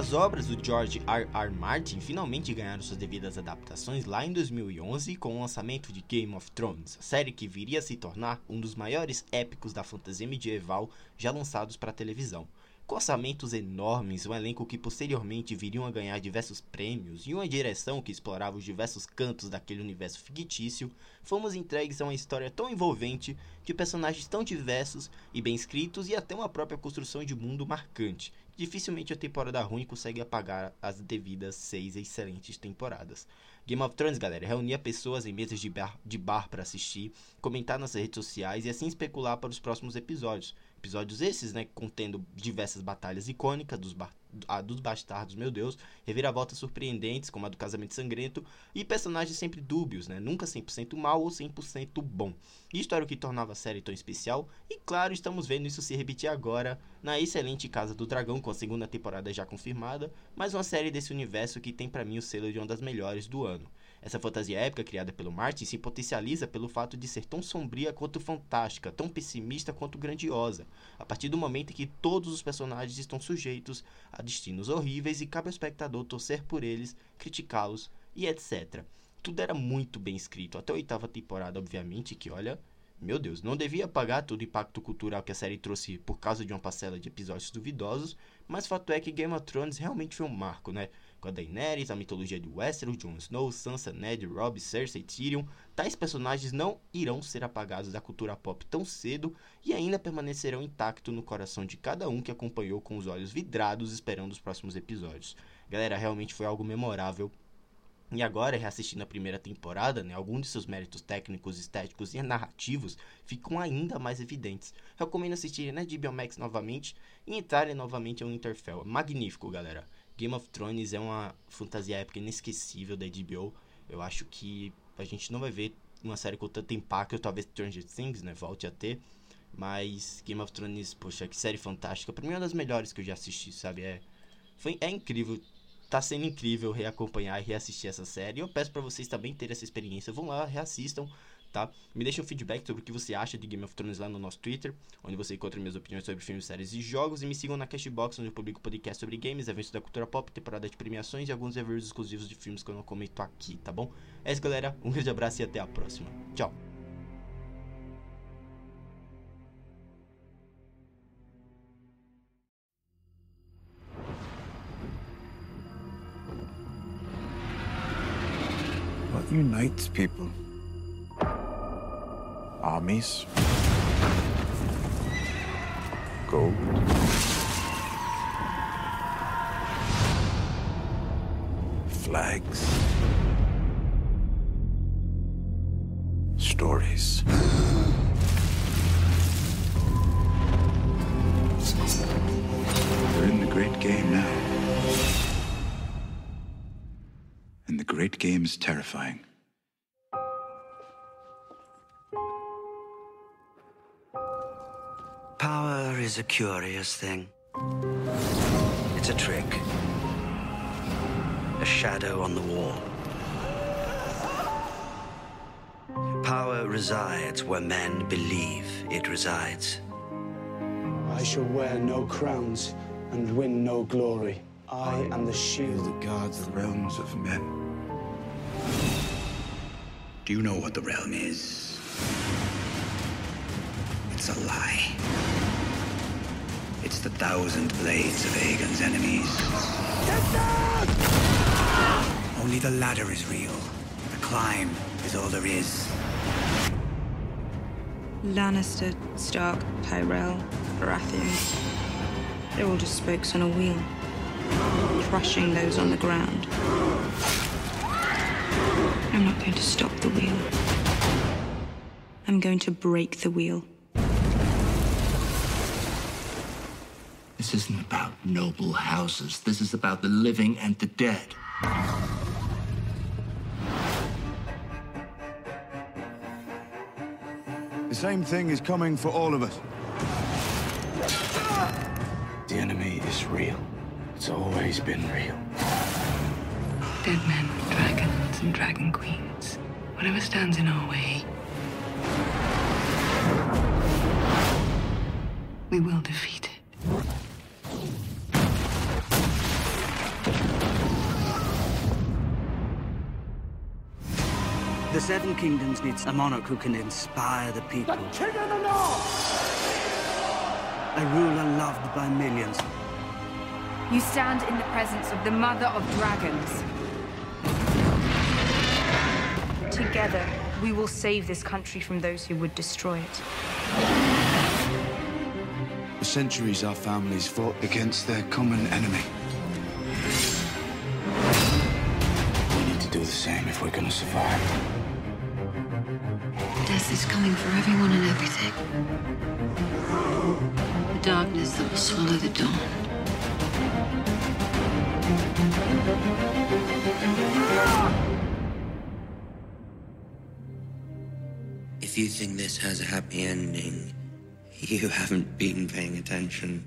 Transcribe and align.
As 0.00 0.14
obras 0.14 0.46
do 0.46 0.64
George 0.64 1.02
R. 1.06 1.28
R. 1.30 1.50
Martin 1.50 2.00
finalmente 2.00 2.54
ganharam 2.54 2.82
suas 2.82 2.96
devidas 2.96 3.36
adaptações 3.36 4.06
lá 4.06 4.24
em 4.24 4.32
2011 4.32 5.14
com 5.16 5.36
o 5.36 5.40
lançamento 5.42 5.92
de 5.92 6.00
Game 6.00 6.34
of 6.34 6.50
Thrones, 6.52 6.96
série 7.02 7.30
que 7.30 7.46
viria 7.46 7.80
a 7.80 7.82
se 7.82 7.98
tornar 7.98 8.40
um 8.48 8.58
dos 8.58 8.74
maiores 8.74 9.26
épicos 9.30 9.74
da 9.74 9.84
fantasia 9.84 10.26
medieval 10.26 10.88
já 11.18 11.30
lançados 11.30 11.76
para 11.76 11.90
a 11.90 11.92
televisão. 11.92 12.48
Com 12.90 12.96
orçamentos 12.96 13.52
enormes, 13.52 14.26
um 14.26 14.34
elenco 14.34 14.66
que 14.66 14.76
posteriormente 14.76 15.54
viriam 15.54 15.86
a 15.86 15.92
ganhar 15.92 16.18
diversos 16.18 16.60
prêmios 16.60 17.24
e 17.24 17.32
uma 17.32 17.48
direção 17.48 18.02
que 18.02 18.10
explorava 18.10 18.56
os 18.56 18.64
diversos 18.64 19.06
cantos 19.06 19.48
daquele 19.48 19.80
universo 19.80 20.18
fictício, 20.18 20.90
fomos 21.22 21.54
entregues 21.54 22.00
a 22.00 22.04
uma 22.04 22.14
história 22.14 22.50
tão 22.50 22.68
envolvente, 22.68 23.36
de 23.64 23.72
personagens 23.72 24.26
tão 24.26 24.42
diversos 24.42 25.08
e 25.32 25.40
bem 25.40 25.54
escritos 25.54 26.08
e 26.08 26.16
até 26.16 26.34
uma 26.34 26.48
própria 26.48 26.76
construção 26.76 27.24
de 27.24 27.32
mundo 27.32 27.64
marcante. 27.64 28.32
Dificilmente 28.56 29.12
a 29.12 29.16
temporada 29.16 29.62
ruim 29.62 29.84
consegue 29.84 30.20
apagar 30.20 30.74
as 30.82 31.00
devidas 31.00 31.54
seis 31.54 31.94
excelentes 31.94 32.56
temporadas. 32.56 33.24
Game 33.66 33.80
of 33.82 33.94
Thrones, 33.94 34.18
galera, 34.18 34.44
reunia 34.44 34.80
pessoas 34.80 35.24
em 35.24 35.32
mesas 35.32 35.60
de 35.60 35.70
bar, 35.70 35.96
de 36.04 36.18
bar 36.18 36.48
para 36.48 36.62
assistir, 36.62 37.12
comentar 37.40 37.78
nas 37.78 37.94
redes 37.94 38.14
sociais 38.14 38.64
e 38.64 38.70
assim 38.70 38.86
especular 38.86 39.36
para 39.36 39.50
os 39.50 39.58
próximos 39.58 39.96
episódios. 39.96 40.54
Episódios 40.78 41.20
esses, 41.20 41.52
né, 41.52 41.66
contendo 41.74 42.24
diversas 42.34 42.80
batalhas 42.80 43.28
icônicas 43.28 43.78
dos, 43.78 43.92
ba 43.92 44.10
a 44.46 44.60
dos 44.60 44.78
bastardos, 44.78 45.34
meu 45.34 45.50
Deus, 45.50 45.76
reviravoltas 46.06 46.56
surpreendentes, 46.56 47.30
como 47.30 47.46
a 47.46 47.48
do 47.48 47.56
casamento 47.56 47.94
sangrento, 47.94 48.44
e 48.72 48.84
personagens 48.84 49.36
sempre 49.36 49.60
dúbios, 49.60 50.06
né, 50.06 50.20
nunca 50.20 50.46
100% 50.46 50.96
mal 50.96 51.20
ou 51.20 51.30
100% 51.30 52.00
bom. 52.00 52.32
Isto 52.72 52.94
era 52.94 53.04
o 53.04 53.08
que 53.08 53.16
tornava 53.16 53.52
a 53.52 53.56
série 53.56 53.82
tão 53.82 53.92
especial, 53.92 54.48
e 54.70 54.78
claro, 54.86 55.12
estamos 55.12 55.48
vendo 55.48 55.66
isso 55.66 55.82
se 55.82 55.96
repetir 55.96 56.30
agora 56.30 56.80
na 57.02 57.18
excelente 57.18 57.68
Casa 57.68 57.92
do 57.92 58.06
Dragão, 58.06 58.40
com 58.40 58.50
a 58.50 58.54
segunda 58.54 58.86
temporada 58.86 59.32
já 59.32 59.44
confirmada, 59.44 60.12
mais 60.36 60.54
uma 60.54 60.62
série 60.62 60.92
desse 60.92 61.12
universo 61.12 61.60
que 61.60 61.72
tem 61.72 61.88
para 61.88 62.04
mim 62.04 62.18
o 62.18 62.22
selo 62.22 62.52
de 62.52 62.58
uma 62.58 62.68
das 62.68 62.80
melhores 62.80 63.26
do 63.26 63.44
ano. 63.44 63.68
Essa 64.02 64.18
fantasia 64.18 64.58
épica 64.58 64.82
criada 64.82 65.12
pelo 65.12 65.30
Martin 65.30 65.66
se 65.66 65.76
potencializa 65.76 66.46
pelo 66.46 66.68
fato 66.68 66.96
de 66.96 67.06
ser 67.06 67.26
tão 67.26 67.42
sombria 67.42 67.92
quanto 67.92 68.18
fantástica, 68.18 68.90
tão 68.90 69.08
pessimista 69.08 69.74
quanto 69.74 69.98
grandiosa, 69.98 70.66
a 70.98 71.04
partir 71.04 71.28
do 71.28 71.36
momento 71.36 71.70
em 71.70 71.76
que 71.76 71.86
todos 71.86 72.32
os 72.32 72.42
personagens 72.42 72.98
estão 72.98 73.20
sujeitos 73.20 73.84
a 74.10 74.22
destinos 74.22 74.70
horríveis 74.70 75.20
e 75.20 75.26
cabe 75.26 75.48
ao 75.48 75.50
espectador 75.50 76.04
torcer 76.04 76.42
por 76.44 76.64
eles, 76.64 76.96
criticá-los 77.18 77.90
e 78.16 78.26
etc. 78.26 78.84
Tudo 79.22 79.40
era 79.40 79.52
muito 79.52 80.00
bem 80.00 80.16
escrito, 80.16 80.56
até 80.56 80.72
a 80.72 80.76
oitava 80.76 81.06
temporada, 81.06 81.58
obviamente, 81.58 82.14
que 82.14 82.30
olha, 82.30 82.58
meu 83.00 83.18
Deus, 83.18 83.42
não 83.42 83.56
devia 83.56 83.86
apagar 83.86 84.24
todo 84.24 84.40
o 84.40 84.44
impacto 84.44 84.80
cultural 84.80 85.22
que 85.22 85.32
a 85.32 85.34
série 85.34 85.56
trouxe 85.56 85.98
por 85.98 86.18
causa 86.18 86.44
de 86.44 86.52
uma 86.52 86.58
parcela 86.58 87.00
de 87.00 87.08
episódios 87.08 87.50
duvidosos, 87.50 88.16
mas 88.46 88.66
fato 88.66 88.92
é 88.92 89.00
que 89.00 89.10
Game 89.10 89.32
of 89.32 89.44
Thrones 89.46 89.78
realmente 89.78 90.16
foi 90.16 90.26
um 90.26 90.30
marco, 90.30 90.70
né? 90.70 90.90
com 91.20 91.28
a 91.28 91.30
Daenerys, 91.30 91.90
a 91.90 91.96
mitologia 91.96 92.40
de 92.40 92.48
Westeros, 92.48 92.96
Jon 92.96 93.16
Snow, 93.16 93.52
Sansa, 93.52 93.92
Ned, 93.92 94.26
Robb, 94.26 94.58
Cersei, 94.58 95.02
Tyrion, 95.02 95.44
tais 95.76 95.94
personagens 95.94 96.50
não 96.50 96.80
irão 96.92 97.22
ser 97.22 97.44
apagados 97.44 97.92
da 97.92 98.00
cultura 98.00 98.34
pop 98.34 98.64
tão 98.66 98.84
cedo 98.84 99.34
e 99.64 99.74
ainda 99.74 99.98
permanecerão 99.98 100.62
intactos 100.62 101.14
no 101.14 101.22
coração 101.22 101.66
de 101.66 101.76
cada 101.76 102.08
um 102.08 102.22
que 102.22 102.30
acompanhou 102.30 102.80
com 102.80 102.96
os 102.96 103.06
olhos 103.06 103.30
vidrados 103.30 103.92
esperando 103.92 104.32
os 104.32 104.40
próximos 104.40 104.74
episódios. 104.74 105.36
Galera, 105.68 105.96
realmente 105.96 106.34
foi 106.34 106.46
algo 106.46 106.64
memorável 106.64 107.30
e 108.12 108.22
agora, 108.22 108.56
reassistindo 108.56 109.04
a 109.04 109.06
primeira 109.06 109.38
temporada, 109.38 110.02
né, 110.02 110.14
alguns 110.14 110.42
de 110.42 110.48
seus 110.48 110.66
méritos 110.66 111.00
técnicos, 111.00 111.58
estéticos 111.60 112.12
e 112.12 112.20
narrativos 112.22 112.98
ficam 113.24 113.60
ainda 113.60 114.00
mais 114.00 114.20
evidentes. 114.20 114.74
Recomendo 114.96 115.34
assistirem 115.34 115.70
na 115.70 115.84
HBO 115.84 116.12
Max 116.12 116.36
novamente 116.36 116.96
e 117.24 117.36
entrarem 117.36 117.74
novamente 117.74 118.24
em 118.24 118.26
Winterfell. 118.26 118.84
Magnífico, 118.84 119.48
galera. 119.48 119.86
Game 120.16 120.34
of 120.34 120.48
Thrones 120.48 120.92
é 120.92 120.98
uma 120.98 121.34
fantasia 121.48 121.98
épica 121.98 122.18
inesquecível 122.18 122.96
da 122.96 123.06
HBO. 123.06 123.54
Eu 123.88 124.02
acho 124.02 124.24
que 124.24 124.72
a 124.98 125.04
gente 125.04 125.30
não 125.32 125.38
vai 125.38 125.52
ver 125.52 125.72
uma 126.02 126.16
série 126.16 126.36
com 126.36 126.48
tanto 126.48 126.74
impacto, 126.74 127.18
talvez 127.18 127.46
Stranger 127.46 127.84
Things, 127.84 128.22
né, 128.22 128.34
volte 128.34 128.66
a 128.66 128.72
ter. 128.72 128.98
Mas 129.56 130.22
Game 130.26 130.40
of 130.40 130.52
Thrones, 130.52 130.94
poxa, 130.94 131.28
que 131.28 131.36
série 131.36 131.58
fantástica. 131.58 132.12
Pra 132.12 132.22
mim 132.26 132.32
é 132.32 132.34
uma 132.34 132.40
das 132.40 132.52
melhores 132.52 132.92
que 132.92 133.00
eu 133.00 133.04
já 133.04 133.14
assisti, 133.14 133.52
sabe? 133.52 133.82
É, 133.82 134.00
foi, 134.56 134.76
é 134.80 134.90
incrível. 134.90 135.40
Tá 135.90 136.00
sendo 136.00 136.24
incrível 136.24 136.72
reacompanhar 136.72 137.40
e 137.40 137.44
reassistir 137.44 137.90
essa 137.90 138.04
série. 138.04 138.40
Eu 138.40 138.48
peço 138.48 138.70
para 138.70 138.80
vocês 138.80 139.08
também 139.08 139.34
terem 139.34 139.52
essa 139.52 139.64
experiência. 139.64 140.12
Vão 140.12 140.26
lá, 140.26 140.46
reassistam 140.46 141.08
tá? 141.52 141.70
Me 141.94 142.04
deixe 142.04 142.20
um 142.20 142.24
feedback 142.24 142.66
sobre 142.66 142.82
o 142.82 142.84
que 142.84 142.92
você 142.92 143.14
acha 143.14 143.36
de 143.36 143.46
Game 143.46 143.62
of 143.64 143.74
Thrones 143.74 143.98
lá 143.98 144.08
no 144.08 144.18
nosso 144.18 144.38
Twitter, 144.38 144.74
onde 145.02 145.16
você 145.16 145.34
encontra 145.34 145.58
minhas 145.60 145.76
opiniões 145.76 146.04
sobre 146.04 146.24
filmes, 146.24 146.44
séries 146.44 146.72
e 146.72 146.80
jogos. 146.80 147.22
E 147.22 147.26
me 147.26 147.34
sigam 147.34 147.56
na 147.56 147.66
Cashbox, 147.66 148.18
onde 148.18 148.28
eu 148.28 148.32
publico 148.32 148.60
podcast 148.60 149.00
sobre 149.00 149.16
games, 149.16 149.48
eventos 149.48 149.70
da 149.70 149.80
cultura 149.80 150.06
pop, 150.06 150.30
temporada 150.32 150.68
de 150.68 150.76
premiações 150.76 151.28
e 151.28 151.32
alguns 151.32 151.56
reviews 151.56 151.84
exclusivos 151.84 152.28
de 152.28 152.34
filmes 152.34 152.62
que 152.62 152.70
eu 152.70 152.74
não 152.74 152.82
comento 152.82 153.20
aqui, 153.22 153.56
tá 153.58 153.72
bom? 153.72 153.92
É 154.24 154.32
isso, 154.32 154.42
galera. 154.42 154.76
Um 154.84 154.90
grande 154.90 155.10
abraço 155.10 155.42
e 155.42 155.44
até 155.44 155.58
a 155.58 155.66
próxima. 155.66 156.08
Tchau! 156.34 156.69
Unites 169.30 169.88
people? 169.88 170.28
armies, 172.62 173.26
gold, 176.28 176.54
flags, 181.88 182.68
stories. 186.36 187.24
The 197.80 197.84
great 197.84 198.18
game 198.18 198.44
is 198.44 198.58
terrifying. 198.58 199.20
Power 205.38 205.98
is 205.98 206.18
a 206.18 206.22
curious 206.22 206.94
thing. 206.94 207.26
It's 208.96 209.08
a 209.08 209.14
trick. 209.14 209.50
A 211.60 211.64
shadow 211.64 212.20
on 212.20 212.34
the 212.34 212.42
wall. 212.52 212.76
Power 216.22 216.68
resides 216.68 217.42
where 217.42 217.62
men 217.62 218.06
believe 218.10 218.66
it 218.90 219.08
resides. 219.08 219.80
I 221.12 221.22
shall 221.22 221.44
wear 221.44 221.78
no 221.78 222.04
crowns 222.04 222.74
and 223.12 223.34
win 223.34 223.64
no 223.64 223.84
glory. 223.84 224.42
I 224.68 224.98
am 225.12 225.24
the 225.24 225.32
shield 225.32 225.86
that 225.86 226.00
guards 226.02 226.44
the 226.44 226.50
realms 226.50 226.98
of 226.98 227.16
men. 227.16 227.59
Do 230.30 230.36
you 230.36 230.42
know 230.42 230.54
what 230.54 230.74
the 230.74 230.80
realm 230.80 231.12
is? 231.12 231.76
It's 234.12 234.28
a 234.28 234.46
lie. 234.46 234.92
It's 236.84 237.00
the 237.00 237.10
thousand 237.10 237.76
blades 237.80 238.24
of 238.24 238.30
Aegon's 238.36 238.80
enemies. 238.80 239.28
Only 242.40 242.60
the 242.60 242.70
ladder 242.70 243.10
is 243.10 243.28
real. 243.28 243.58
The 244.12 244.18
climb 244.24 244.70
is 245.04 245.16
all 245.16 245.28
there 245.30 245.44
is. 245.44 245.88
Lannister, 248.24 248.94
Stark, 249.18 249.58
Tyrell, 249.82 250.38
Baratheon. 250.78 252.54
They're 252.54 252.66
all 252.66 252.76
just 252.76 252.94
spokes 252.94 253.34
on 253.34 253.42
a 253.42 253.48
wheel, 253.48 253.82
crushing 255.08 255.52
those 255.54 255.76
on 255.76 255.90
the 255.90 255.96
ground. 255.96 256.46
I'm 259.12 259.24
not 259.24 259.38
going 259.40 259.54
to 259.54 259.62
stop 259.62 259.90
the 259.96 260.08
wheel. 260.10 260.36
I'm 262.28 262.38
going 262.38 262.60
to 262.60 262.70
break 262.70 263.18
the 263.18 263.30
wheel. 263.30 263.64
This 267.36 267.54
isn't 267.54 267.80
about 267.80 268.12
noble 268.24 268.72
houses. 268.72 269.40
This 269.40 269.60
is 269.60 269.74
about 269.74 270.02
the 270.02 270.08
living 270.08 270.56
and 270.58 270.78
the 270.78 270.86
dead. 270.86 271.34
The 277.88 277.94
same 277.96 278.22
thing 278.22 278.50
is 278.50 278.60
coming 278.60 278.96
for 278.96 279.08
all 279.08 279.34
of 279.34 279.42
us. 279.42 279.58
The 282.48 282.54
enemy 282.54 283.00
is 283.08 283.26
real. 283.26 283.58
It's 284.14 284.28
always 284.28 284.78
been 284.78 285.02
real. 285.10 285.36
Dead 287.04 287.18
men, 287.26 287.48
and 288.42 288.54
dragon 288.54 288.90
queens. 288.90 289.58
Whatever 289.96 290.20
stands 290.20 290.56
in 290.56 290.66
our 290.66 290.88
way, 290.88 291.24
we 295.70 295.80
will 295.80 296.00
defeat 296.00 296.46
it. 296.46 296.50
The 304.92 305.00
Seven 305.00 305.34
Kingdoms 305.36 305.82
needs 305.82 306.06
a 306.06 306.12
monarch 306.12 306.44
who 306.44 306.56
can 306.56 306.74
inspire 306.74 307.52
the 307.52 307.62
people. 307.62 307.94
The 307.94 308.02
King 308.10 308.36
of 308.36 308.48
the 308.48 308.58
North! 308.58 309.36
A 310.96 311.06
ruler 311.14 311.56
loved 311.58 311.94
by 311.94 312.08
millions. 312.08 312.58
You 313.92 314.00
stand 314.00 314.42
in 314.44 314.56
the 314.56 314.64
presence 314.64 315.10
of 315.12 315.22
the 315.24 315.30
Mother 315.30 315.66
of 315.66 315.88
Dragons. 315.96 316.79
Together, 319.86 320.24
we 320.62 320.72
will 320.72 320.86
save 320.86 321.26
this 321.26 321.42
country 321.42 321.80
from 321.80 322.00
those 322.00 322.26
who 322.26 322.36
would 322.36 322.54
destroy 322.54 322.98
it. 322.98 323.16
For 325.98 326.04
centuries, 326.04 326.62
our 326.62 326.74
families 326.74 327.26
fought 327.26 327.56
against 327.64 328.06
their 328.06 328.22
common 328.24 328.66
enemy. 328.66 329.00
We 332.56 332.64
need 332.70 332.80
to 332.82 332.88
do 332.90 332.98
the 332.98 333.06
same 333.06 333.48
if 333.48 333.62
we're 333.62 333.70
gonna 333.70 333.90
survive. 333.90 334.40
Death 336.66 336.92
is 336.92 337.06
coming 337.06 337.34
for 337.34 337.48
everyone 337.56 337.90
and 337.90 338.06
everything. 338.06 338.52
The 340.94 341.00
darkness 341.02 341.52
that 341.56 341.70
will 341.70 341.78
swallow 341.78 342.18
the 342.18 342.28
dawn. 342.28 342.58
If 351.90 351.98
you 351.98 352.06
think 352.06 352.36
this 352.36 352.56
has 352.58 352.80
a 352.80 352.84
happy 352.84 353.24
ending, 353.24 353.92
you 354.60 354.88
haven't 354.88 355.36
been 355.38 355.66
paying 355.66 355.98
attention. 355.98 356.64